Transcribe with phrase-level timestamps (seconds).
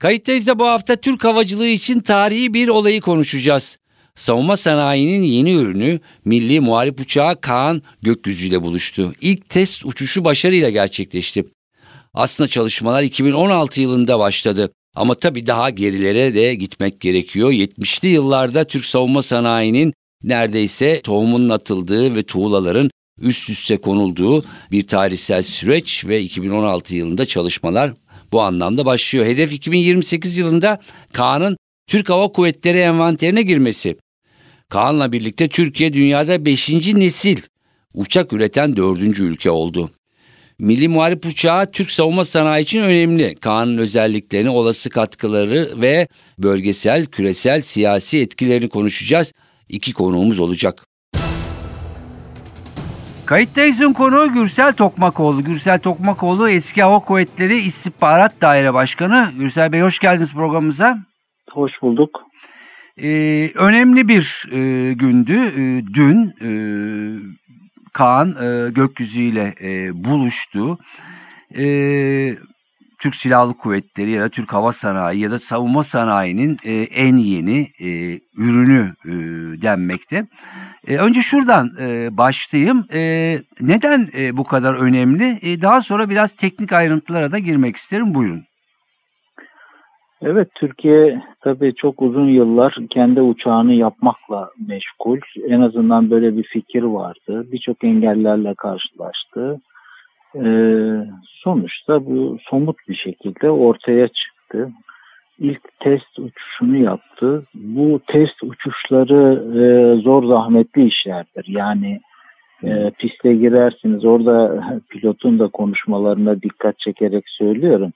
[0.00, 3.78] Kayıttayız da bu hafta Türk havacılığı için tarihi bir olayı konuşacağız.
[4.14, 9.14] Savunma sanayinin yeni ürünü Milli Muharip Uçağı Kaan gökyüzüyle buluştu.
[9.20, 11.44] İlk test uçuşu başarıyla gerçekleşti.
[12.14, 14.72] Aslında çalışmalar 2016 yılında başladı.
[14.94, 17.50] Ama tabii daha gerilere de gitmek gerekiyor.
[17.50, 22.90] 70'li yıllarda Türk savunma sanayinin neredeyse tohumunun atıldığı ve tuğlaların
[23.20, 27.92] üst üste konulduğu bir tarihsel süreç ve 2016 yılında çalışmalar
[28.32, 29.26] bu anlamda başlıyor.
[29.26, 30.80] Hedef 2028 yılında
[31.12, 33.96] Kaan'ın Türk Hava Kuvvetleri envanterine girmesi.
[34.68, 36.68] Kaan'la birlikte Türkiye dünyada 5.
[36.68, 37.38] nesil
[37.94, 39.00] uçak üreten 4.
[39.20, 39.90] ülke oldu.
[40.58, 43.34] Milli Muharip Uçağı Türk savunma sanayi için önemli.
[43.34, 49.32] Kaan'ın özelliklerini, olası katkıları ve bölgesel, küresel, siyasi etkilerini konuşacağız.
[49.68, 50.86] İki konuğumuz olacak.
[53.30, 55.44] Kayıttayızın konuğu Gürsel Tokmakoğlu.
[55.44, 59.32] Gürsel Tokmakoğlu eski Hava Kuvvetleri İstihbarat Daire Başkanı.
[59.38, 60.98] Gürsel Bey hoş geldiniz programımıza.
[61.50, 62.20] Hoş bulduk.
[62.96, 65.32] Ee, önemli bir e, gündü.
[65.32, 66.50] E, dün e,
[67.92, 70.78] Kaan e, gökyüzüyle e, buluştu.
[71.56, 71.64] E,
[72.98, 77.70] Türk Silahlı Kuvvetleri ya da Türk Hava Sanayi ya da savunma sanayinin e, en yeni
[77.80, 79.12] e, ürünü e,
[79.62, 80.26] denmekte.
[80.88, 82.86] E, önce şuradan e, başlayayım.
[82.94, 83.00] E,
[83.60, 85.38] neden e, bu kadar önemli?
[85.42, 88.14] E, daha sonra biraz teknik ayrıntılara da girmek isterim.
[88.14, 88.42] Buyurun.
[90.22, 95.18] Evet, Türkiye tabii çok uzun yıllar kendi uçağını yapmakla meşgul.
[95.48, 97.46] En azından böyle bir fikir vardı.
[97.52, 99.60] Birçok engellerle karşılaştı.
[100.36, 104.70] Ee, sonuçta bu somut bir şekilde ortaya çıktı.
[105.40, 107.44] İlk test uçuşunu yaptı.
[107.54, 111.44] Bu test uçuşları e, zor zahmetli işlerdir.
[111.48, 112.00] Yani
[112.64, 114.04] e, piste girersiniz.
[114.04, 117.92] Orada pilotun da konuşmalarına dikkat çekerek söylüyorum.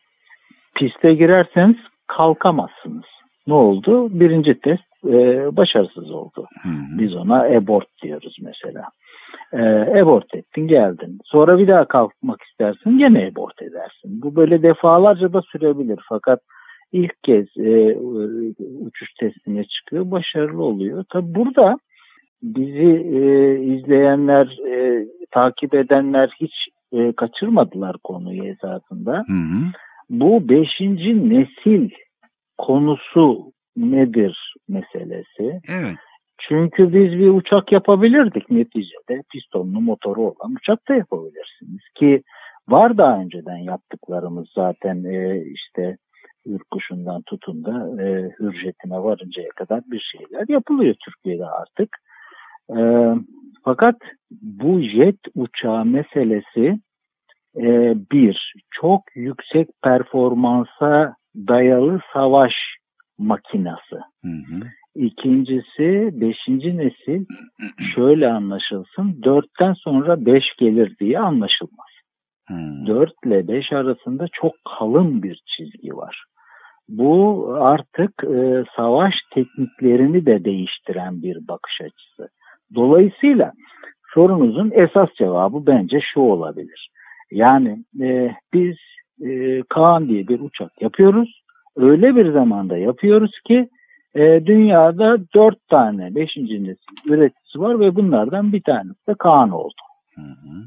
[0.75, 3.05] Piste girerseniz kalkamazsınız.
[3.47, 4.21] Ne oldu?
[4.21, 6.47] Birinci test e, başarısız oldu.
[6.62, 6.99] Hı hı.
[6.99, 8.84] Biz ona abort diyoruz mesela.
[9.53, 9.62] E,
[10.00, 11.19] abort ettin geldin.
[11.25, 14.22] Sonra bir daha kalkmak istersin gene abort edersin.
[14.22, 15.99] Bu böyle defalarca da sürebilir.
[16.09, 16.41] Fakat
[16.94, 17.97] ilk kez e,
[18.81, 20.10] uçuş testine çıkıyor.
[20.10, 21.05] Başarılı oluyor.
[21.12, 21.78] Tabi burada
[22.43, 26.55] bizi e, izleyenler, e, takip edenler hiç
[26.93, 29.12] e, kaçırmadılar konuyu esasında.
[29.12, 29.72] Hı hı
[30.10, 31.91] bu beşinci nesil
[32.59, 35.61] konusu nedir meselesi.
[35.69, 35.97] Evet.
[36.38, 39.22] Çünkü biz bir uçak yapabilirdik neticede.
[39.32, 42.22] Pistonlu motoru olan uçak da yapabilirsiniz ki
[42.69, 45.97] var daha önceden yaptıklarımız zaten e, işte
[46.47, 51.97] Ürkuş'undan tutun da e, hürjetine varıncaya kadar bir şeyler yapılıyor Türkiye'de artık.
[52.77, 52.78] E,
[53.65, 53.97] fakat
[54.31, 56.78] bu jet uçağı meselesi
[57.56, 62.55] e, bir, çok yüksek performansa dayalı savaş
[63.19, 64.00] makinası.
[64.25, 64.61] Hı hı.
[64.94, 67.25] İkincisi beşinci nesil
[67.94, 71.94] şöyle anlaşılsın dörtten sonra beş gelir diye anlaşılmaz.
[72.87, 76.25] Dört ile beş arasında çok kalın bir çizgi var.
[76.89, 82.28] Bu artık e, savaş tekniklerini de değiştiren bir bakış açısı.
[82.75, 83.53] Dolayısıyla
[84.15, 86.91] sorunuzun esas cevabı bence şu olabilir.
[87.31, 88.77] Yani e, biz
[89.25, 91.43] e, Kaan diye bir uçak yapıyoruz.
[91.77, 93.69] Öyle bir zamanda yapıyoruz ki
[94.15, 99.83] e, dünyada dört tane beşinci nesil üreticisi var ve bunlardan bir tanesi de Kaan oldu.
[100.15, 100.65] Hı hı.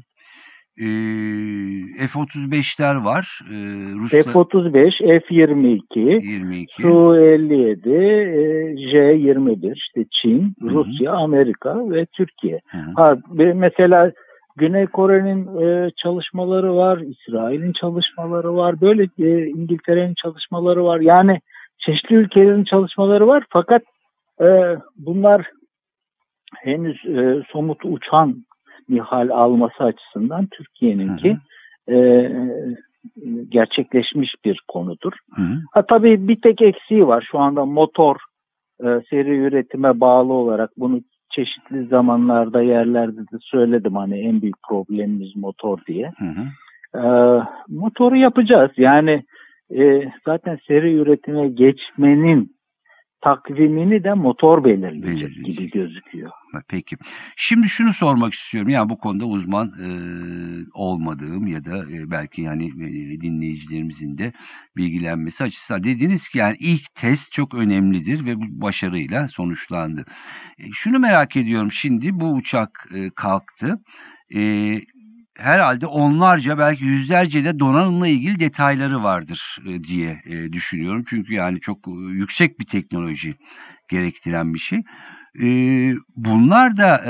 [0.80, 3.40] Ee, F-35'ler var.
[4.00, 4.22] Rusya...
[4.22, 6.82] F-35, F-22, 22.
[6.82, 10.70] Su-57, e, J-21, işte Çin, Hı-hı.
[10.70, 12.60] Rusya, Amerika ve Türkiye.
[12.70, 12.92] Hı-hı.
[12.96, 13.16] Ha,
[13.54, 14.12] mesela
[14.56, 21.00] Güney Kore'nin e, çalışmaları var, İsrail'in çalışmaları var, böyle e, İngiltere'nin çalışmaları var.
[21.00, 21.40] Yani
[21.78, 23.82] çeşitli ülkelerin çalışmaları var fakat
[24.40, 24.46] e,
[24.96, 25.46] bunlar
[26.56, 28.44] henüz e, somut uçan
[28.90, 31.36] bir hal alması açısından Türkiye'ninki
[31.88, 32.30] e,
[33.48, 35.12] gerçekleşmiş bir konudur.
[35.34, 35.54] Hı hı.
[35.72, 38.16] Ha, tabii bir tek eksiği var şu anda motor
[38.80, 41.00] e, seri üretime bağlı olarak bunu
[41.30, 46.12] çeşitli zamanlarda yerlerde de söyledim hani en büyük problemimiz motor diye.
[46.18, 46.44] Hı hı.
[46.94, 48.70] Ee, motoru yapacağız.
[48.76, 49.22] Yani
[49.78, 52.57] e, zaten seri üretime geçmenin
[53.20, 55.44] takvimini de motor belirleyecek Belirleyecek.
[55.44, 56.30] gibi gözüküyor.
[56.68, 56.96] Peki.
[57.36, 58.70] Şimdi şunu sormak istiyorum.
[58.70, 59.88] Yani bu konuda uzman e,
[60.74, 64.32] olmadığım ya da e, belki yani e, dinleyicilerimizin de
[64.76, 70.04] bilgilenmesi açısından dediniz ki yani ilk test çok önemlidir ve bu başarıyla sonuçlandı.
[70.58, 71.72] E, şunu merak ediyorum.
[71.72, 73.78] Şimdi bu uçak e, kalktı.
[74.34, 74.40] E,
[75.38, 81.04] herhalde onlarca belki yüzlerce de donanımla ilgili detayları vardır e, diye e, düşünüyorum.
[81.08, 83.34] Çünkü yani çok e, yüksek bir teknoloji
[83.90, 84.82] gerektiren bir şey.
[86.16, 87.00] Bunlar da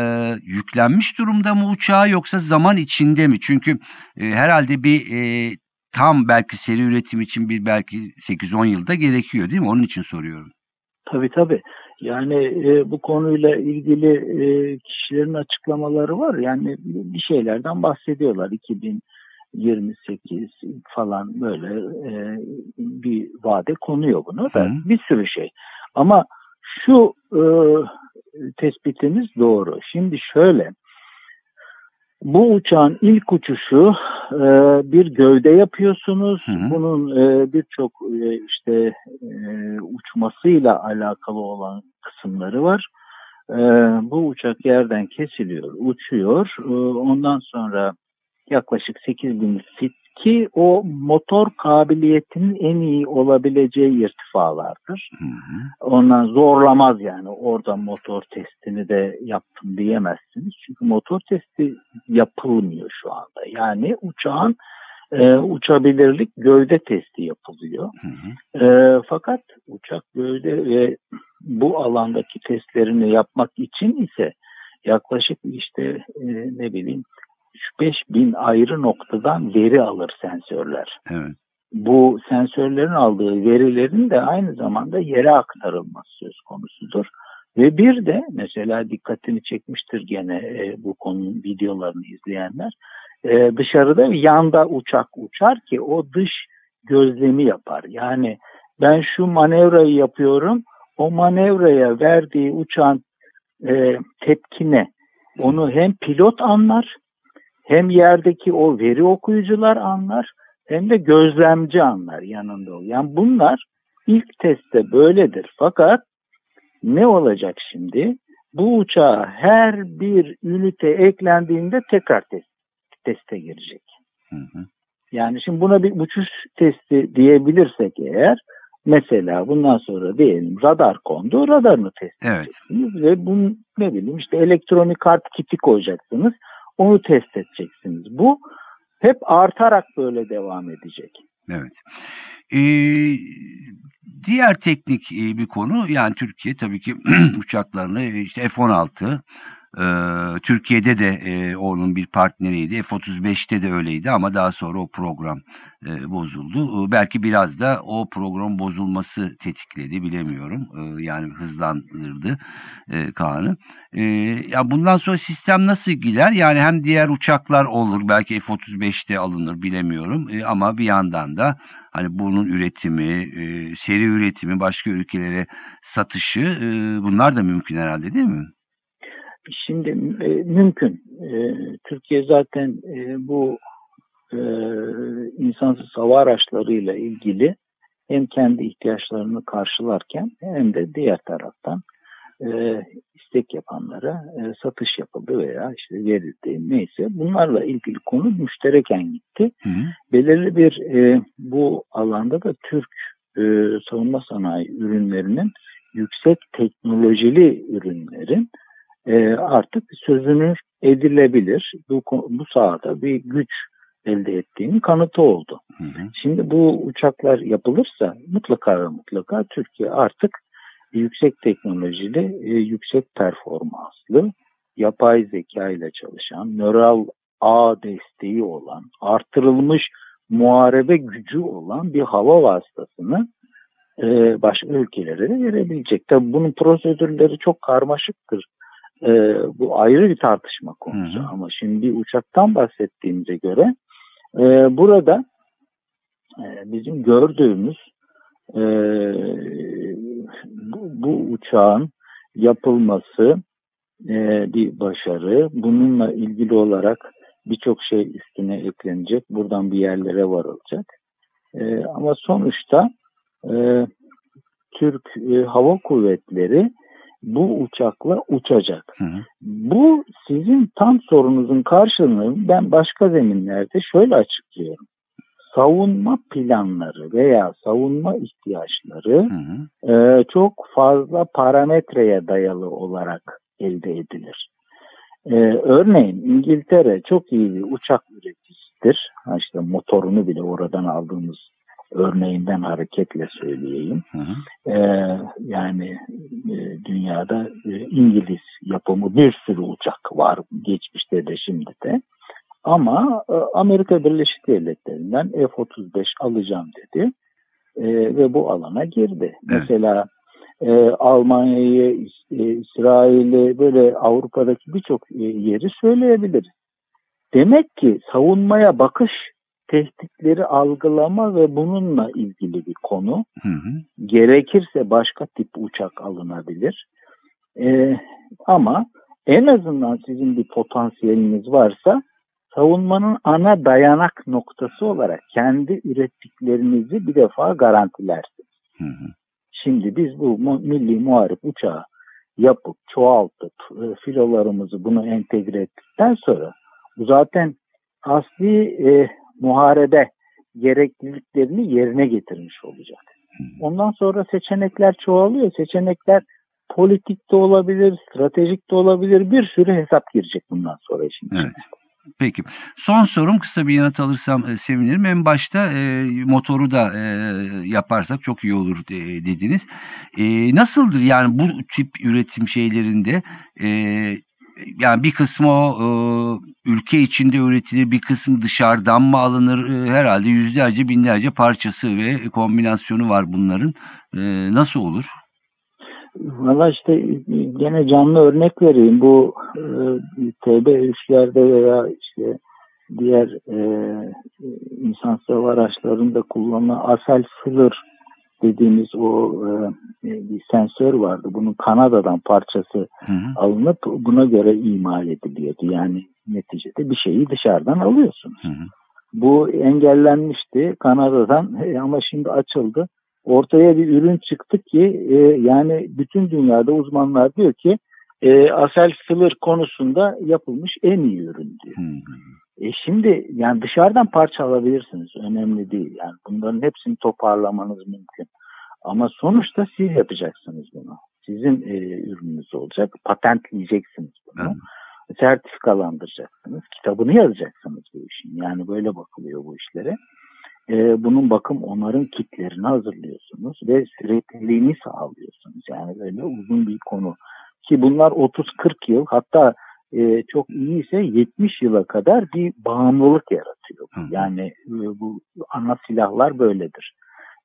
[0.43, 3.41] yüklenmiş durumda mı uçağa yoksa zaman içinde mi?
[3.41, 3.79] Çünkü
[4.19, 5.03] herhalde bir
[5.93, 9.69] tam belki seri üretim için bir belki 8-10 yılda gerekiyor değil mi?
[9.69, 10.51] Onun için soruyorum.
[11.13, 11.63] Tabii tabii.
[12.01, 16.35] Yani e, bu konuyla ilgili e, kişilerin açıklamaları var.
[16.35, 18.51] Yani bir şeylerden bahsediyorlar.
[18.51, 20.51] 2028
[20.95, 21.67] falan böyle
[22.09, 22.39] e,
[22.79, 24.71] bir vade konuyor bunu da Hı.
[24.85, 25.51] bir sürü şey.
[25.95, 26.25] Ama
[26.85, 27.43] şu e,
[28.57, 29.79] tespitimiz doğru.
[29.93, 30.71] Şimdi şöyle
[32.23, 33.95] bu uçağın ilk uçuşu
[34.33, 34.41] e,
[34.93, 36.43] bir gövde yapıyorsunuz.
[36.47, 36.71] Hı hı.
[36.71, 37.93] Bunun e, birçok
[38.23, 39.31] e, işte e,
[39.81, 42.87] uçmasıyla alakalı olan kısımları var.
[43.51, 43.57] E,
[44.11, 46.57] bu uçak yerden kesiliyor, uçuyor.
[46.59, 47.93] E, ondan sonra
[48.51, 49.93] yaklaşık 8000 fit
[50.23, 55.11] ki o motor kabiliyetinin en iyi olabileceği irtifalardır.
[55.19, 55.91] Hı hı.
[55.91, 60.53] Ondan zorlamaz yani orada motor testini de yaptım diyemezsiniz.
[60.67, 61.75] Çünkü motor testi
[62.09, 63.41] yapılmıyor şu anda.
[63.53, 64.57] Yani uçağın
[65.13, 67.91] e, uçabilirlik gövde testi yapılıyor.
[68.03, 68.65] Hı hı.
[68.65, 70.97] E, fakat uçak gövde ve
[71.41, 74.33] bu alandaki testlerini yapmak için ise
[74.85, 75.83] yaklaşık işte
[76.21, 76.27] e,
[76.59, 77.03] ne bileyim
[77.81, 81.37] 3-5 bin ayrı noktadan veri alır sensörler Evet.
[81.73, 87.07] bu sensörlerin aldığı verilerin de aynı zamanda yere aktarılması söz konusudur.
[87.57, 92.73] Ve bir de mesela dikkatini çekmiştir gene e, bu konunun videolarını izleyenler.
[93.25, 96.31] E, dışarıda yanda uçak uçar ki o dış
[96.85, 97.85] gözlemi yapar.
[97.89, 98.39] Yani
[98.81, 100.63] ben şu manevrayı yapıyorum.
[100.97, 103.03] O manevraya verdiği uçağın
[103.69, 104.87] e, tepkine
[105.39, 106.97] onu hem pilot anlar
[107.69, 110.31] hem yerdeki o veri okuyucular anlar
[110.67, 112.83] hem de gözlemci anlar yanında ol.
[112.85, 113.65] Yani bunlar
[114.07, 115.47] ilk testte böyledir.
[115.59, 116.01] Fakat
[116.83, 118.15] ne olacak şimdi?
[118.53, 122.47] Bu uçağa her bir ünite eklendiğinde tekrar test,
[123.05, 123.83] teste girecek.
[124.31, 124.65] Hı hı.
[125.13, 128.39] Yani şimdi buna bir uçuş testi diyebilirsek eğer
[128.87, 132.37] mesela bundan sonra diyelim radar kondu radarını test Evet.
[132.37, 136.33] edeceksiniz ve bunun ne bileyim işte elektronik kart kiti koyacaksınız
[136.79, 138.19] onu test edeceksiniz.
[138.19, 138.39] Bu
[139.01, 141.11] hep artarak böyle devam edecek.
[141.51, 141.73] Evet.
[142.53, 143.17] Ee,
[144.27, 146.95] diğer teknik e, bir konu yani Türkiye tabii ki
[147.39, 149.19] uçaklarını e, işte F-16 e,
[150.43, 152.83] Türkiye'de de e, onun bir partneriydi.
[152.83, 155.41] F-35'te de öyleydi ama daha sonra o program
[155.87, 156.87] e, bozuldu.
[156.87, 160.69] E, belki biraz da o program bozulması tetikledi bilemiyorum.
[160.79, 162.39] E, yani hızlandırdı
[162.91, 163.57] e, Kaan'ı.
[164.49, 166.33] Ya bundan sonra sistem nasıl gider?
[166.33, 171.59] Yani hem diğer uçaklar olur belki F-35'te alınır bilemiyorum ama bir yandan da
[171.93, 175.47] hani bunun üretimi, e, seri üretimi, başka ülkelere
[175.83, 176.59] satışı
[177.03, 178.47] bunlar da mümkün herhalde değil mi?
[179.67, 179.91] Şimdi
[180.25, 181.03] e, mümkün.
[181.23, 183.59] E, Türkiye zaten e, bu
[184.33, 184.39] e,
[185.39, 187.57] insansız hava araçlarıyla ilgili
[188.09, 191.81] hem kendi ihtiyaçlarını karşılarken hem de diğer taraftan
[192.41, 192.83] e,
[193.15, 199.51] istek yapanlara e, satış yapıldı veya işte verildi neyse bunlarla ilgili konu müştereken gitti.
[199.63, 199.83] Hı hı.
[200.13, 202.89] Belirli bir e, bu alanda da Türk
[203.37, 203.43] e,
[203.91, 205.53] savunma sanayi ürünlerinin
[205.95, 208.51] yüksek teknolojili ürünlerin
[209.09, 211.73] e, artık sözünü edilebilir.
[211.89, 213.51] Bu, bu sahada bir güç
[214.05, 215.61] elde ettiğinin kanıtı oldu.
[215.79, 216.09] Hı hı.
[216.23, 220.39] Şimdi bu uçaklar yapılırsa mutlaka ve mutlaka Türkiye artık
[220.93, 224.33] yüksek teknolojili, e, yüksek performanslı,
[224.77, 227.07] yapay zeka ile çalışan, nöral
[227.41, 229.89] ağ desteği olan, artırılmış
[230.31, 233.29] muharebe gücü olan bir hava vasıtasını
[234.03, 234.07] e,
[234.43, 236.09] başka ülkelere de verebilecek.
[236.09, 238.45] Tabii bunun prosedürleri çok karmaşıktır.
[239.03, 239.11] E,
[239.59, 241.29] bu ayrı bir tartışma konusu Hı hı.
[241.33, 243.75] ama şimdi uçaktan bahsettiğimize göre
[244.39, 245.25] e, burada
[246.39, 247.77] e, bizim gördüğümüz
[248.55, 248.61] e,
[250.45, 251.91] bu, bu uçağın
[252.35, 253.37] yapılması
[254.09, 255.49] e, bir başarı.
[255.53, 257.13] Bununla ilgili olarak
[257.47, 259.25] birçok şey üstüne eklenecek.
[259.31, 260.87] Buradan bir yerlere varılacak.
[261.55, 262.91] E, ama sonuçta
[263.45, 263.87] e,
[264.79, 266.71] Türk e, Hava Kuvvetleri
[267.23, 268.85] bu uçakla uçacak.
[268.99, 269.19] Hı hı.
[269.43, 274.87] Bu sizin tam sorunuzun karşılığını ben başka zeminlerde şöyle açıklıyorum.
[275.55, 279.93] Savunma planları veya savunma ihtiyaçları Hı hı.
[279.93, 284.49] e, çok fazla parametreye dayalı olarak elde edilir.
[285.27, 289.11] E, örneğin İngiltere çok iyi bir uçak üreticisidir.
[289.25, 291.39] Ha işte motorunu bile oradan aldığımız
[291.93, 294.03] örneğinden hareketle söyleyeyim.
[294.13, 294.73] Hı hı.
[294.73, 295.99] Ee, yani
[296.51, 302.03] e, dünyada e, İngiliz yapımı bir sürü uçak var geçmişte de şimdi de.
[302.65, 307.13] Ama e, Amerika Birleşik Devletleri'nden F-35 alacağım dedi
[307.77, 309.37] E, ve bu alana girdi.
[309.43, 310.05] Mesela
[310.61, 316.53] e, Almanya'yı, e, İsrail'i böyle Avrupa'daki birçok e, yeri söyleyebiliriz.
[317.35, 319.13] Demek ki savunmaya bakış
[319.69, 324.07] tehditleri algılama ve bununla ilgili bir konu Hı hı.
[324.07, 326.87] gerekirse başka tip uçak alınabilir.
[327.61, 327.97] Ee,
[328.47, 328.87] ama
[329.27, 332.03] en azından sizin bir potansiyeliniz varsa
[332.55, 338.49] savunmanın ana dayanak noktası olarak kendi ürettiklerinizi bir defa garantilersiniz.
[338.79, 339.09] Hı hı.
[339.53, 341.85] Şimdi biz bu milli muharip uçağı
[342.39, 346.53] yapıp çoğaltıp e, filolarımızı bunu entegre ettikten sonra
[346.97, 347.55] bu zaten
[348.03, 350.11] asli e, muharebe
[350.59, 353.01] gerekliliklerini yerine getirmiş olacak.
[353.61, 355.53] Ondan sonra seçenekler çoğalıyor.
[355.57, 356.23] Seçenekler
[356.71, 359.31] politik de olabilir, stratejik de olabilir.
[359.31, 361.39] Bir sürü hesap girecek bundan sonra içine.
[361.41, 361.55] Evet.
[362.19, 362.43] Peki.
[362.77, 365.05] Son sorum kısa bir yanıt alırsam e, sevinirim.
[365.05, 367.03] En başta e, motoru da e,
[367.65, 369.67] yaparsak çok iyi olur e, dediniz.
[370.19, 373.23] E, nasıldır yani bu tip üretim şeylerinde
[373.63, 373.69] e,
[374.81, 375.89] yani bir kısmı o e,
[376.67, 379.71] ülke içinde üretilir, bir kısmı dışarıdan mı alınır?
[379.71, 383.69] E, herhalde yüzlerce, binlerce parçası ve kombinasyonu var bunların.
[384.17, 385.05] E, nasıl olur?
[386.17, 387.01] Valla işte
[387.59, 389.01] gene canlı örnek vereyim.
[389.01, 389.63] Bu e,
[390.45, 392.39] TB3'lerde veya işte
[392.99, 393.59] diğer e,
[394.81, 397.73] insansız hava araçlarında kullanılan asel filler
[398.43, 399.33] dediğimiz o
[400.05, 401.29] e, bir sensör vardı.
[401.31, 403.33] Bunun Kanada'dan parçası Hı hı.
[403.37, 405.73] alınıp buna göre imal ediliyordu.
[405.73, 408.43] Yani neticede bir şeyi dışarıdan alıyorsunuz.
[408.43, 408.65] Hı hı.
[409.15, 412.89] Bu engellenmişti Kanada'dan e, ama şimdi açıldı.
[413.25, 417.79] Ortaya bir ürün çıktı ki e, yani bütün dünyada uzmanlar diyor ki
[418.23, 421.77] e, asel filler konusunda yapılmış en iyi ürün diyor.
[422.61, 425.09] E şimdi yani dışarıdan parça alabilirsiniz.
[425.17, 425.97] Önemli değil.
[425.99, 428.27] Yani bunların hepsini toparlamanız mümkün.
[428.83, 430.97] Ama sonuçta siz yapacaksınız bunu.
[431.27, 432.95] Sizin e, ürününüz olacak.
[433.05, 434.47] Patentleyeceksiniz bunu.
[434.47, 434.57] Evet.
[435.21, 436.63] Sertifikalandıracaksınız.
[436.77, 438.37] Kitabını yazacaksınız bu işin.
[438.43, 439.97] Yani böyle bakılıyor bu işlere.
[440.71, 445.65] E, bunun bakım onarım kitlerini hazırlıyorsunuz ve sürekliliğini sağlıyorsunuz.
[445.71, 447.15] Yani böyle uzun bir konu.
[447.69, 449.55] Ki bunlar 30-40 yıl hatta
[449.93, 453.89] e, çok iyiyse 70 yıla kadar bir bağımlılık yaratıyor.
[453.95, 454.01] Hı.
[454.11, 455.21] Yani e, bu
[455.51, 456.95] ana silahlar böyledir.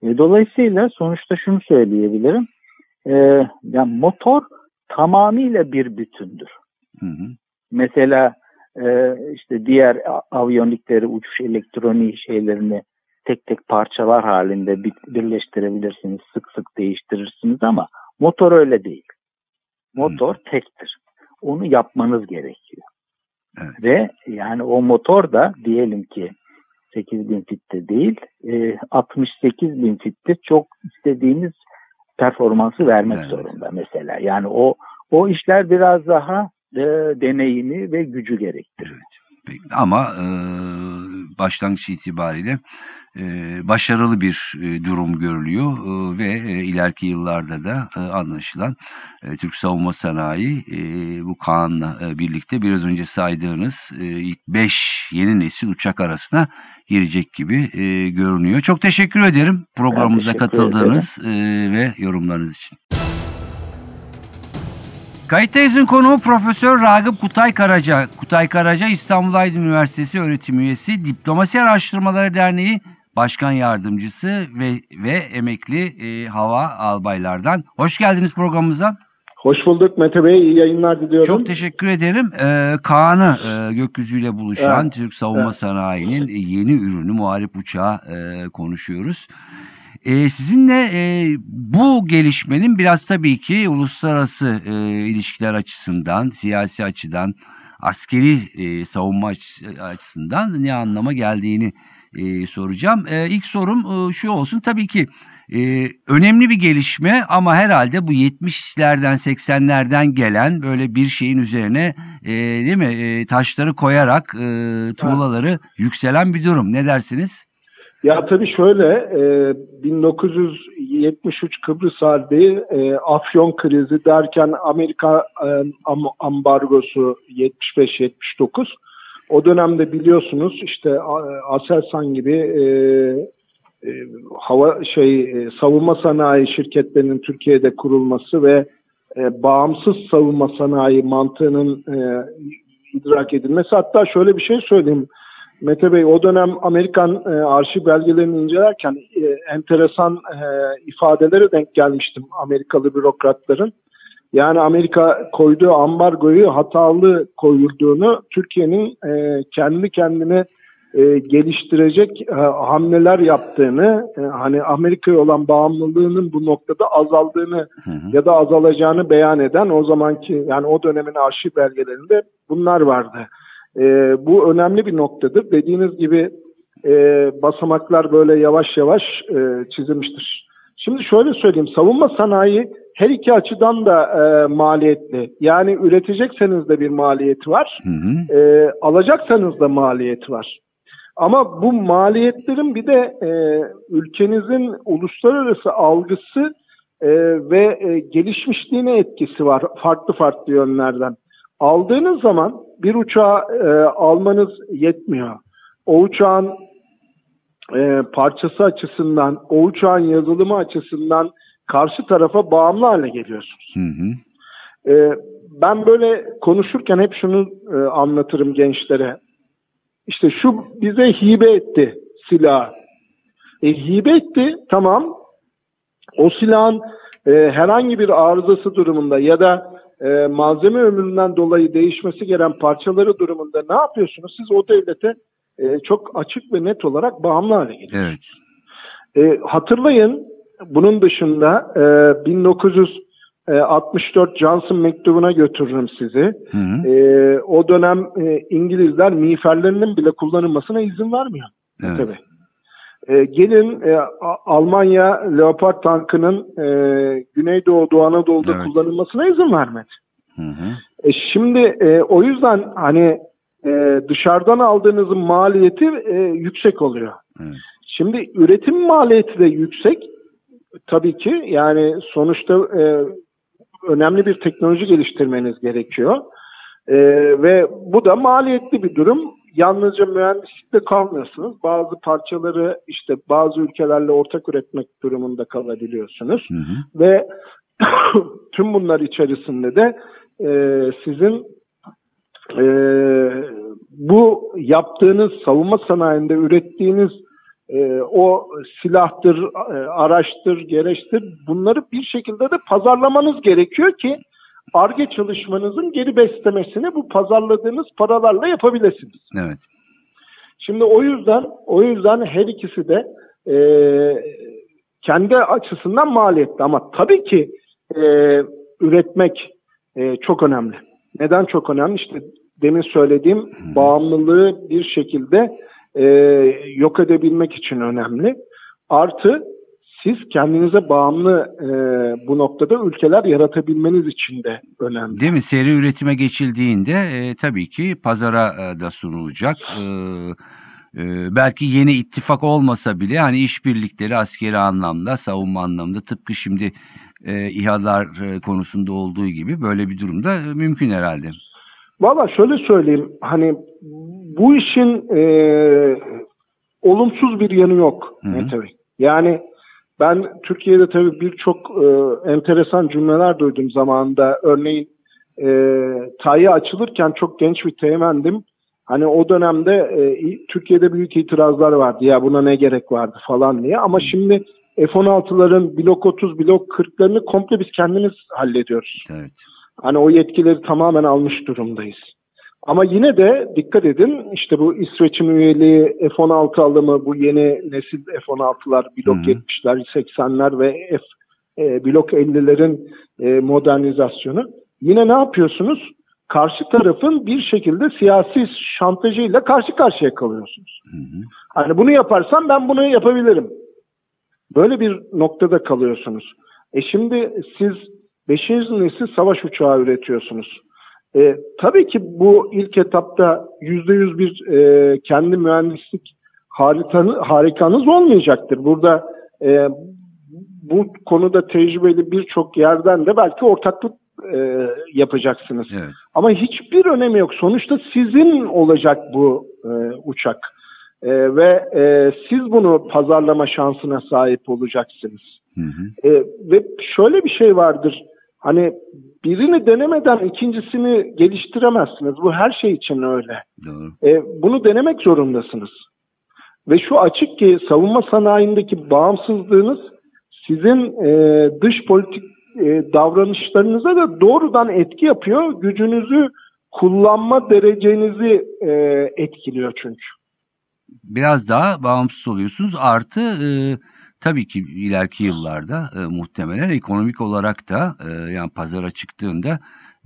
[0.03, 2.47] E, dolayısıyla sonuçta şunu söyleyebilirim.
[3.07, 3.13] E,
[3.63, 4.41] yani motor
[4.89, 6.49] tamamıyla bir bütündür.
[6.99, 7.27] Hı hı.
[7.71, 8.33] Mesela
[8.81, 9.97] e, işte diğer
[10.31, 12.81] aviyonikleri, uçuş elektroniği şeylerini
[13.25, 17.87] tek tek parçalar halinde bir- birleştirebilirsiniz, sık sık değiştirirsiniz ama
[18.19, 19.03] motor öyle değil.
[19.95, 20.97] Motor tektir.
[21.41, 22.87] Onu yapmanız gerekiyor.
[23.61, 23.83] Evet.
[23.83, 26.31] Ve yani o motor da diyelim ki
[26.93, 31.51] 8000 fitte değil, e, 68 bin fitte çok istediğiniz
[32.19, 33.29] performansı vermek Evet.
[33.29, 34.19] zorunda mesela.
[34.19, 34.75] Yani o
[35.11, 36.81] o işler biraz daha e,
[37.21, 39.01] deneyimi ve gücü gerektirir.
[39.47, 39.59] Peki.
[39.75, 40.25] Ama e,
[41.39, 42.59] başlangıç itibariyle e,
[43.67, 48.75] başarılı bir e, durum görülüyor e, ve e, ileriki yıllarda da e, anlaşılan
[49.23, 50.77] e, Türk savunma sanayi e,
[51.25, 56.47] bu Kaan'la e, birlikte biraz önce saydığınız e, ilk 5 yeni nesil uçak arasına
[56.87, 58.61] girecek gibi e, görünüyor.
[58.61, 61.29] Çok teşekkür ederim programımıza teşekkür katıldığınız e,
[61.71, 62.77] ve yorumlarınız için.
[65.27, 68.07] Kayıttayız'ın konuğu Profesör Ragıp Kutay Karaca.
[68.17, 72.79] Kutay Karaca İstanbul Aydın Üniversitesi öğretim üyesi, Diplomasi Araştırmaları Derneği
[73.15, 77.63] Başkan Yardımcısı ve, ve emekli e, hava albaylardan.
[77.77, 78.97] Hoş geldiniz programımıza.
[79.37, 80.41] Hoş bulduk Mete Bey.
[80.41, 81.27] İyi yayınlar diliyorum.
[81.27, 82.31] Çok teşekkür ederim.
[82.39, 85.55] Ee, Kaan'ı e, gökyüzüyle buluşan Evet, Türk Savunma evet.
[85.55, 89.27] Sanayi'nin yeni ürünü muharip uçağı e, konuşuyoruz.
[90.05, 94.71] E, sizinle e, bu gelişmenin biraz tabii ki uluslararası e,
[95.07, 97.33] ilişkiler açısından, siyasi açıdan,
[97.79, 101.73] askeri e, savunma aç- açısından ne anlama geldiğini
[102.17, 103.05] e, soracağım.
[103.09, 104.59] E, ilk sorum e, şu olsun.
[104.59, 105.07] Tabii ki
[105.55, 111.93] Ee, önemli bir gelişme ama herhalde bu 70'lerden 80'lerden gelen böyle bir şeyin üzerine
[112.25, 112.31] e,
[112.65, 114.47] değil mi e, taşları koyarak e,
[114.97, 116.71] tuğlaları yükselen bir durum.
[116.73, 117.45] Ne dersiniz?
[118.03, 119.53] Ya tabii şöyle, e,
[119.83, 125.47] 1973 Kıbrıs Harbi, e, Afyon krizi derken Amerika e,
[125.85, 128.67] am- ambargosu 75-79.
[129.33, 132.63] O dönemde biliyorsunuz işte A- Aselsan gibi e,
[133.87, 133.91] e,
[134.39, 138.65] hava şey e, savunma sanayi şirketlerinin Türkiye'de kurulması ve
[139.17, 142.25] e, bağımsız savunma sanayi mantığının e,
[142.93, 143.69] idrak edilmesi.
[143.69, 145.07] Hatta şöyle bir şey söyleyeyim.
[145.61, 150.37] Mete Bey o dönem Amerikan e, arşiv belgelerini incelerken e, enteresan e,
[150.85, 153.73] ifadelere denk gelmiştim Amerikalı bürokratların.
[154.33, 160.45] Yani Amerika koyduğu ambargoyu hatalı koyulduğunu, Türkiye'nin e, kendi kendine
[160.93, 162.33] e, geliştirecek e,
[162.65, 168.15] hamleler yaptığını, e, hani Amerika'ya olan bağımlılığının bu noktada azaldığını Hı hı.
[168.15, 173.27] ya da azalacağını beyan eden o zamanki yani o dönemin arşiv belgelerinde bunlar vardı.
[173.77, 175.51] E, bu önemli bir noktadır.
[175.51, 176.29] Dediğiniz gibi
[176.85, 176.91] e,
[177.41, 180.49] basamaklar böyle yavaş yavaş e, çizilmiştir.
[180.77, 185.33] Şimdi şöyle söyleyeyim, savunma sanayi her iki açıdan da e, maliyetli.
[185.39, 188.39] Yani üretecekseniz de bir maliyeti var, Hı hı.
[188.39, 190.59] e, alacaksanız da maliyeti var.
[191.15, 193.29] Ama bu maliyetlerin bir de e,
[193.89, 196.53] ülkenizin uluslararası algısı
[197.01, 197.09] e,
[197.49, 201.15] ve e, gelişmişliğine etkisi var farklı farklı yönlerden.
[201.59, 205.35] Aldığınız zaman bir uçağı e, almanız yetmiyor.
[205.85, 206.51] O uçağın
[207.75, 211.31] e, parçası açısından, o uçağın yazılımı açısından
[211.67, 213.73] karşı tarafa bağımlı hale geliyorsunuz.
[213.73, 214.13] Hı hı.
[214.93, 215.15] E,
[215.61, 219.17] ben böyle konuşurken hep şunu e, anlatırım gençlere.
[220.07, 221.95] İşte şu bize hibe etti
[222.29, 222.73] silah.
[223.61, 225.15] E, hibe etti tamam.
[226.17, 226.81] O silahın
[227.27, 233.63] e, herhangi bir arızası durumunda ya da e, malzeme ömründen dolayı değişmesi gereken parçaları durumunda
[233.69, 234.35] ne yapıyorsunuz?
[234.37, 235.13] Siz o devlete
[235.59, 238.31] e, çok açık ve net olarak bağımlı hale geliyorsunuz.
[239.15, 239.37] Evet.
[239.37, 240.32] E, hatırlayın
[240.69, 241.81] bunun dışında e,
[242.25, 246.33] 1964 Johnson mektubuna götürürüm sizi.
[246.51, 246.87] Hı hı.
[246.87, 251.47] E, o dönem e, İngilizler miğferlerinin bile kullanılmasına izin vermiyor.
[251.83, 251.97] Evet.
[251.97, 252.17] Tabii.
[253.07, 253.99] E, gelin e,
[254.45, 256.65] Almanya Leopard tankının e,
[257.33, 258.63] Güneydoğu Doğu Anadolu'da Evet.
[258.63, 259.89] kullanılmasına izin vermedi.
[260.35, 260.65] Hı hı.
[261.03, 263.19] E, şimdi e, o yüzden hani
[263.65, 267.13] e, dışarıdan aldığınızın maliyeti e, yüksek oluyor.
[267.41, 267.53] Evet.
[267.87, 270.03] Şimdi üretim maliyeti de yüksek.
[270.87, 273.05] Tabii ki yani sonuçta e,
[273.87, 276.17] önemli bir teknoloji geliştirmeniz gerekiyor.
[276.87, 276.97] E,
[277.41, 279.33] ve bu da maliyetli bir durum.
[279.55, 281.63] Yalnızca mühendislikte kalmıyorsunuz.
[281.63, 286.47] Bazı parçaları işte bazı ülkelerle ortak üretmek durumunda kalabiliyorsunuz.
[286.49, 286.99] Hı hı.
[286.99, 287.27] Ve
[288.51, 289.97] tüm bunlar içerisinde de
[290.39, 290.49] e,
[291.05, 291.43] sizin
[292.57, 292.65] e,
[293.89, 297.11] bu yaptığınız savunma sanayinde ürettiğiniz
[297.69, 298.49] e, o
[298.81, 304.19] silahtır, e, araçtır, gereçtir bunları bir şekilde de pazarlamanız gerekiyor ki
[304.73, 309.29] ARGE çalışmanızın geri beslemesini bu pazarladığınız paralarla yapabilirsiniz.
[309.37, 309.59] Evet.
[310.59, 313.05] Şimdi o yüzden o yüzden her ikisi de
[313.47, 313.55] e,
[315.01, 317.51] kendi açısından maliyetli ama tabii ki
[317.95, 318.01] e,
[318.81, 319.49] üretmek
[319.95, 320.75] e, çok önemli.
[321.19, 321.95] Neden çok önemli?
[321.95, 322.21] İşte
[322.61, 325.57] demin söylediğim bağımlılığı bir şekilde
[325.95, 326.03] e,
[326.75, 328.35] yok edebilmek için önemli.
[328.89, 329.43] Artı
[330.03, 331.67] siz kendinize bağımlı e,
[332.27, 335.19] bu noktada ülkeler yaratabilmeniz için de önemli.
[335.19, 335.41] Değil mi?
[335.41, 339.57] Seri üretime geçildiğinde e, tabii ki pazara e, da sunulacak.
[339.79, 339.83] E,
[340.97, 346.71] e, belki yeni ittifak olmasa bile hani işbirlikleri askeri anlamda, savunma anlamda tıpkı şimdi
[347.25, 351.29] e, İHA'lar e, konusunda olduğu gibi böyle bir durumda e, mümkün herhalde.
[352.03, 353.55] Valla şöyle söyleyeyim hani
[354.37, 355.21] bu işin e,
[356.81, 358.13] olumsuz bir yanı yok.
[358.23, 358.69] Mete Bey.
[358.99, 359.41] Yani
[359.99, 361.85] ben Türkiye'de tabii birçok e,
[362.31, 364.39] enteresan cümleler duydum zamanında.
[364.43, 364.89] Örneğin
[365.41, 365.47] e,
[366.19, 368.43] TAY'a açılırken çok genç bir teğmendim.
[368.85, 372.05] Hani o dönemde e, Türkiye'de büyük itirazlar vardı.
[372.05, 373.77] Ya buna ne gerek vardı falan diye.
[373.77, 374.43] Ama şimdi
[374.75, 379.03] F-16'ların blok 30, blok 40'larını komple biz kendimiz hallediyoruz.
[379.11, 379.31] Evet.
[379.81, 381.97] Hani o yetkileri tamamen almış durumdayız.
[382.67, 388.85] Ama yine de dikkat edin işte bu İsveç'in üyeliği F-16 alımı bu yeni nesil F-16'lar
[388.97, 389.35] blok Hı hı.
[389.35, 391.03] 70'ler 80'ler ve F
[391.57, 392.87] e, blok 50'lerin
[393.19, 394.43] e, modernizasyonu.
[394.81, 395.91] Yine ne yapıyorsunuz?
[396.27, 398.47] Karşı tarafın bir şekilde siyasi
[398.79, 400.81] şantajıyla karşı karşıya kalıyorsunuz.
[400.91, 401.21] Hı hı.
[401.49, 403.49] Hani bunu yaparsam ben bunu yapabilirim.
[404.55, 406.33] Böyle bir noktada kalıyorsunuz.
[406.73, 407.73] E şimdi siz
[408.27, 408.49] 5.
[408.49, 410.61] nesil savaş uçağı üretiyorsunuz.
[411.15, 416.15] E, tabii ki bu ilk etapta %100 bir e, kendi mühendislik
[416.49, 418.63] haritanı, harikanız olmayacaktır.
[418.63, 419.03] Burada
[419.41, 419.67] e,
[420.63, 423.93] bu konuda tecrübeli birçok yerden de belki ortaklık
[424.33, 425.67] e, yapacaksınız.
[425.73, 425.89] Evet.
[426.13, 427.33] Ama hiçbir önemi yok.
[427.33, 429.69] Sonuçta sizin olacak bu e,
[430.03, 430.37] uçak.
[431.03, 435.21] E, ve e, siz bunu pazarlama şansına sahip olacaksınız.
[435.55, 436.07] Hı hı.
[436.07, 436.63] E, ve
[436.95, 438.03] şöyle bir şey vardır.
[438.43, 438.73] Hani
[439.23, 442.15] birini denemeden ikincisini geliştiremezsiniz.
[442.23, 443.43] Bu her şey için öyle.
[443.65, 443.91] Doğru.
[444.03, 445.69] E, bunu denemek zorundasınız.
[446.67, 449.79] Ve şu açık ki savunma sanayindeki bağımsızlığınız
[450.47, 452.23] sizin e, dış politik
[452.59, 455.61] e, davranışlarınıza da doğrudan etki yapıyor.
[455.61, 456.27] Gücünüzü
[456.71, 458.71] kullanma derecenizi e,
[459.17, 460.05] etkiliyor çünkü.
[461.03, 462.75] Biraz daha bağımsız oluyorsunuz.
[462.79, 463.47] Artı e,
[464.23, 469.59] tabii ki ileriki yıllarda e, muhtemelen ekonomik olarak da e, yani pazara çıktığında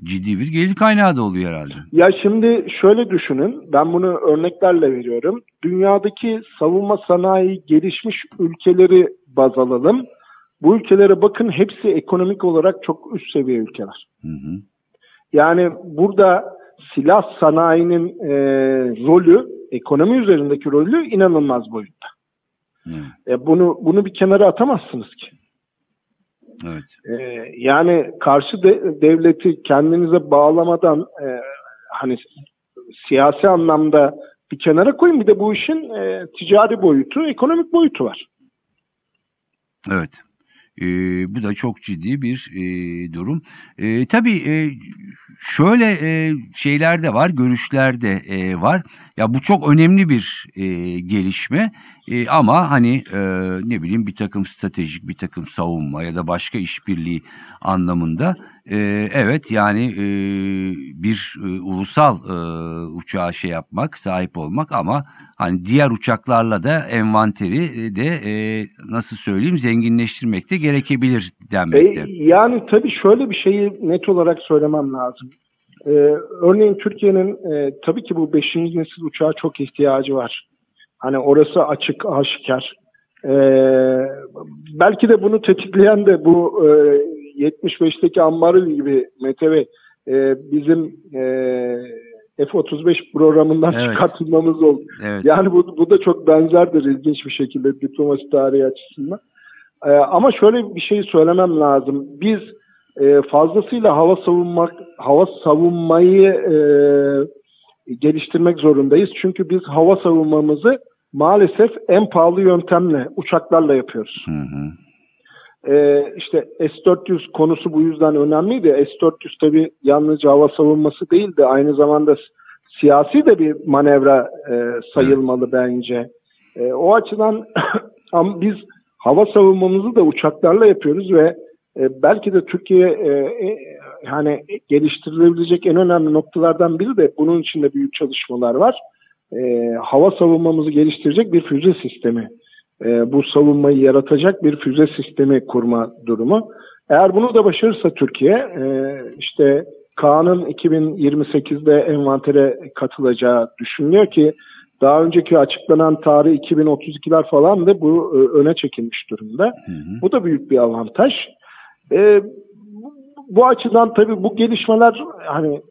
[0.03, 1.73] ciddi bir gelir kaynağı da oluyor herhalde.
[1.91, 5.41] Ya şimdi şöyle düşünün, ben bunu örneklerle veriyorum.
[5.63, 10.05] Dünyadaki savunma sanayi gelişmiş ülkeleri baz alalım.
[10.61, 14.07] Bu ülkelere bakın hepsi ekonomik olarak çok üst seviye ülkeler.
[14.21, 14.61] Hı hı.
[15.33, 16.57] Yani burada
[16.95, 18.33] silah sanayinin e,
[19.07, 22.07] rolü, ekonomi üzerindeki rolü inanılmaz boyutta.
[22.89, 23.39] Evet.
[23.41, 25.27] E, bunu bunu bir kenara atamazsınız ki.
[26.65, 27.19] evet.
[27.19, 27.23] E,
[27.57, 31.41] yani karşı de, devleti kendinize bağlamadan e,
[31.89, 32.17] hani
[33.07, 34.15] siyasi anlamda
[34.51, 35.19] bir kenara koyun.
[35.19, 38.25] Bir de bu işin e, ticari boyutu, ekonomik boyutu var.
[39.91, 40.26] Evet.
[40.81, 43.41] Ee, bu da çok ciddi bir e, durum.
[43.77, 44.71] E, tabii e,
[45.39, 48.83] şöyle e, şeyler de var, görüşler de e, var.
[49.17, 50.65] Ya bu çok önemli bir e,
[50.99, 51.71] gelişme.
[52.07, 53.19] E, ama hani e,
[53.63, 57.21] ne bileyim bir takım stratejik, bir takım savunma ya da başka işbirliği
[57.61, 58.35] anlamında
[58.65, 58.77] e,
[59.13, 60.05] evet yani e,
[61.03, 62.33] bir e, ulusal e,
[62.87, 65.03] uçağa şey yapmak, sahip olmak ama
[65.37, 68.31] hani diğer uçaklarla da envanteri de e,
[68.89, 71.99] nasıl söyleyeyim zenginleştirmek de gerekebilir denmekte.
[71.99, 75.29] E, yani tabii şöyle bir şeyi net olarak söylemem lazım.
[75.85, 75.91] E,
[76.41, 78.55] örneğin Türkiye'nin e, tabii ki bu 5.
[78.55, 80.47] nesil uçağa çok ihtiyacı var.
[80.97, 82.73] Hani orası açık, aşikar.
[83.23, 83.31] E,
[84.79, 86.69] belki de bunu tetikleyen de bu e,
[87.37, 89.67] 75'teki Ambarı gibi Mete Bey
[90.07, 91.21] e, bizim e,
[92.37, 93.93] F-35 programından Evet.
[93.93, 94.81] çıkartılmamız oldu.
[95.05, 95.25] Evet.
[95.25, 99.19] Yani bu, bu da çok benzerdir ilginç bir şekilde diplomasi tarihi açısından.
[99.85, 102.05] Ee, ama şöyle bir şey söylemem lazım.
[102.21, 102.39] Biz
[103.01, 106.55] e, fazlasıyla hava savunmak, hava savunmayı e,
[108.01, 109.09] geliştirmek zorundayız.
[109.21, 110.79] Çünkü biz hava savunmamızı
[111.13, 114.25] maalesef en pahalı yöntemle, uçaklarla yapıyoruz.
[114.25, 114.86] Hı hı.
[115.67, 118.67] Ee, işte S-400 konusu bu yüzden önemliydi.
[118.67, 122.15] S-400 tabii yalnızca hava savunması değil de aynı zamanda
[122.79, 124.55] siyasi de bir manevra e,
[124.93, 126.09] sayılmalı bence.
[126.55, 127.45] E, o açıdan
[128.13, 128.55] biz
[128.97, 131.35] hava savunmamızı da uçaklarla yapıyoruz ve
[131.79, 133.09] e, belki de Türkiye e,
[133.47, 133.57] e,
[134.05, 138.75] yani geliştirilebilecek en önemli noktalardan biri de bunun içinde büyük çalışmalar var.
[139.33, 142.29] E, hava savunmamızı geliştirecek bir füze sistemi
[142.85, 146.49] e, bu savunmayı yaratacak bir füze sistemi kurma durumu.
[146.89, 154.33] Eğer bunu da başarırsa Türkiye, e, işte Kaan'ın 2028'de envantere katılacağı düşünülüyor ki
[154.81, 159.45] daha önceki açıklanan tarih 2032'ler falan da bu e, öne çekilmiş durumda.
[159.45, 160.01] Hı hı.
[160.01, 161.13] Bu da büyük bir avantaj.
[161.91, 162.21] E,
[163.29, 165.61] bu, açıdan tabii bu gelişmeler hani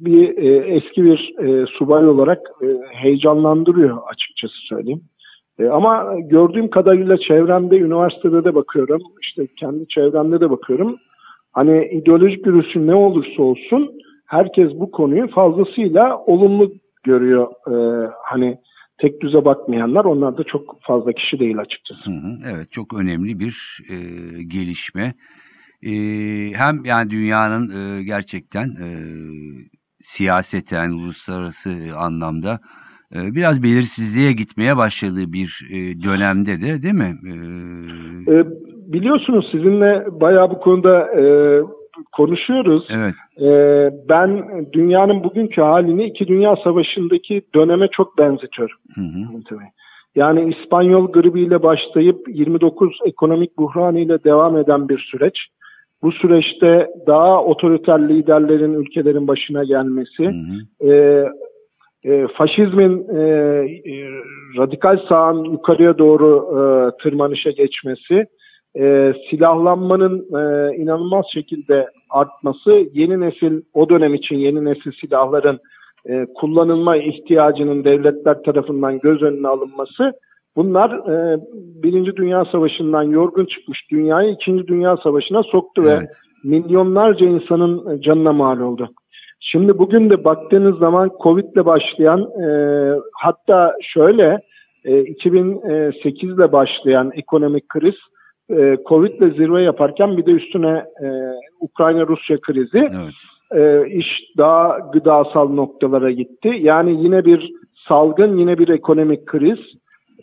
[0.00, 5.00] bir e, eski bir e, subay olarak e, heyecanlandırıyor açıkçası söyleyeyim.
[5.58, 10.96] E, ama gördüğüm kadarıyla çevremde, üniversitede de bakıyorum, işte kendi çevremde de bakıyorum.
[11.52, 13.90] Hani ideolojik görüşü ne olursa olsun
[14.26, 16.72] herkes bu konuyu fazlasıyla olumlu
[17.04, 17.48] görüyor.
[17.72, 18.58] E, hani
[18.98, 22.10] tek düze bakmayanlar, onlar da çok fazla kişi değil açıkçası.
[22.10, 23.96] Hı hı, Evet çok önemli bir e,
[24.42, 25.14] gelişme.
[25.82, 25.92] E,
[26.54, 28.88] hem yani dünyanın e, gerçekten e,
[30.00, 32.60] siyaseten uluslararası anlamda e,
[33.12, 37.14] biraz belirsizliğe gitmeye başladığı bir e, dönemde de değil mi?
[38.28, 38.44] E,
[38.92, 41.24] biliyorsunuz sizinle bayağı bu konuda e,
[42.12, 42.88] konuşuyoruz.
[42.90, 43.14] evet.
[43.40, 43.48] E,
[44.08, 48.76] ben dünyanın bugünkü halini iki Dünya Savaşı'ndaki döneme çok benzetiyorum.
[48.94, 49.56] Hı hı.
[50.16, 55.46] Yani İspanyol gribiyle başlayıp 29 ekonomik buhranı ile devam eden bir süreç.
[56.02, 61.24] Bu süreçte daha otoriter liderlerin ülkelerin başına gelmesi, hı hı, e,
[62.06, 63.94] e, faşizmin e, e,
[64.58, 66.58] radikal sağın yukarıya doğru e,
[67.02, 68.26] tırmanışa geçmesi,
[68.78, 75.58] e, silahlanmanın e, inanılmaz şekilde artması, yeni nesil o dönem için yeni nesil silahların
[76.08, 80.12] e, kullanılma ihtiyacının devletler tarafından göz önüne alınması
[80.56, 81.38] bunlar e,
[81.82, 86.10] Birinci Dünya Savaşı'ndan yorgun çıkmış dünyayı İkinci Dünya Savaşı'na soktu ve Evet.
[86.44, 88.90] milyonlarca insanın canına mal oldu.
[89.48, 92.48] Şimdi bugün de baktığınız zaman Covid'le başlayan e,
[93.12, 94.40] hatta şöyle
[94.84, 97.94] e, 2008'le başlayan ekonomik kriz
[98.50, 101.06] e, Covid'le zirve yaparken bir de üstüne e,
[101.60, 103.14] Ukrayna-Rusya krizi Evet.
[103.54, 106.56] e, iş daha gıdasal noktalara gitti.
[106.60, 107.52] Yani yine bir
[107.88, 109.58] salgın, yine bir ekonomik kriz.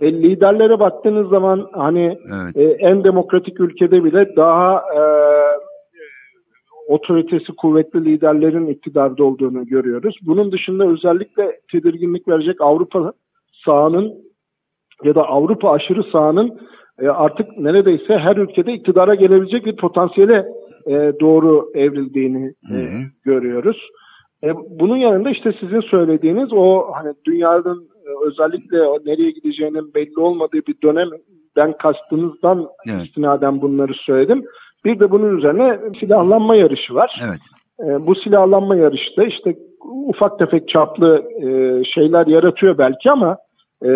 [0.02, 2.58] E, liderlere baktığınız zaman hani Evet.
[2.58, 5.02] e, en demokratik ülkede bile daha e,
[6.88, 10.15] otoritesi kuvvetli liderlerin iktidarda olduğunu görüyoruz.
[10.22, 13.13] Bunun dışında özellikle tedirginlik verecek Avrupa
[13.65, 14.13] sağının
[15.04, 16.60] ya da Avrupa aşırı sağının
[17.00, 20.46] e, artık neredeyse her ülkede iktidara gelebilecek bir potansiyele
[20.88, 23.00] e, doğru evrildiğini e, hı.
[23.24, 23.78] görüyoruz.
[24.43, 27.88] E, bunun yanında işte sizin söylediğiniz o hani dünyanın
[28.26, 33.06] özellikle nereye gideceğinin belli olmadığı bir dönemden kastınızdan Evet.
[33.06, 34.46] istinaden bunları söyledim.
[34.86, 37.22] Bir de bunun üzerine silahlanma yarışı var.
[37.28, 37.39] Evet.
[37.80, 39.56] E, bu silahlanma yarışta işte
[40.08, 41.48] ufak tefek çaplı e,
[41.84, 43.38] şeyler yaratıyor belki ama
[43.84, 43.88] e,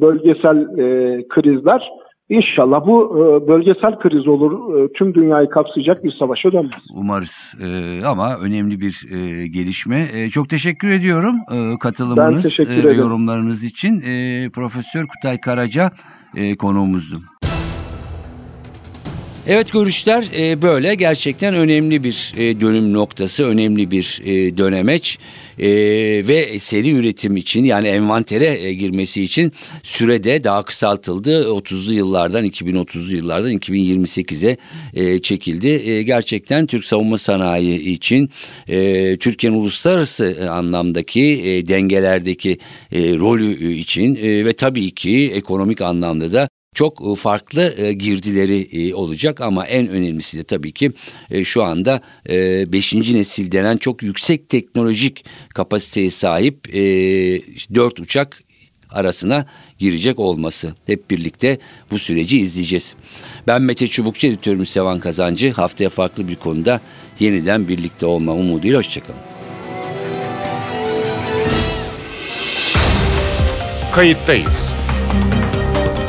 [0.00, 1.90] bölgesel e, krizler
[2.28, 6.74] inşallah bu e, bölgesel kriz olur e, tüm dünyayı kapsayacak bir savaşa dönmez.
[6.94, 10.06] Umarız Ee, ama önemli bir e, gelişme.
[10.14, 12.98] E, çok teşekkür ediyorum e, katılımınız Ben teşekkür e, ve ederim.
[12.98, 14.00] yorumlarınız için.
[14.00, 15.90] E, Profesör Kutay Karaca
[16.36, 17.16] e, konuğumuzdu.
[19.46, 25.18] Evet görüşler e, böyle gerçekten önemli bir e, dönüm noktası, önemli bir e, dönemeç
[25.58, 25.68] E,
[26.28, 31.44] ve seri üretim için yani envantere e, girmesi için sürede daha kısaltıldı.
[31.44, 34.56] 30'lu yıllardan 2030'lu yıllardan 2028'e
[34.94, 35.68] e, çekildi.
[35.68, 38.30] E, gerçekten Türk savunma sanayi için
[38.68, 42.58] e, Türkiye'nin uluslararası e, anlamdaki e, dengelerdeki
[42.92, 48.60] e, rolü için e, ve tabii ki ekonomik anlamda da çok e, farklı e, girdileri
[48.60, 50.92] e, olacak ama en önemlisi de tabii ki
[51.44, 52.94] şu anda 5.
[52.94, 58.42] nesil denen çok yüksek teknolojik kapasiteye sahip 4 uçak
[58.90, 59.46] arasına
[59.78, 60.74] girecek olması.
[60.86, 61.58] Hep birlikte
[61.90, 62.94] bu süreci izleyeceğiz.
[63.46, 65.52] Ben Mete Çubukçu, editörüm Sevan Kazancı.
[65.52, 66.80] Haftaya farklı bir konuda
[67.20, 69.20] yeniden birlikte olma umuduyla hoşçakalın.
[73.92, 74.79] Kayıttayız.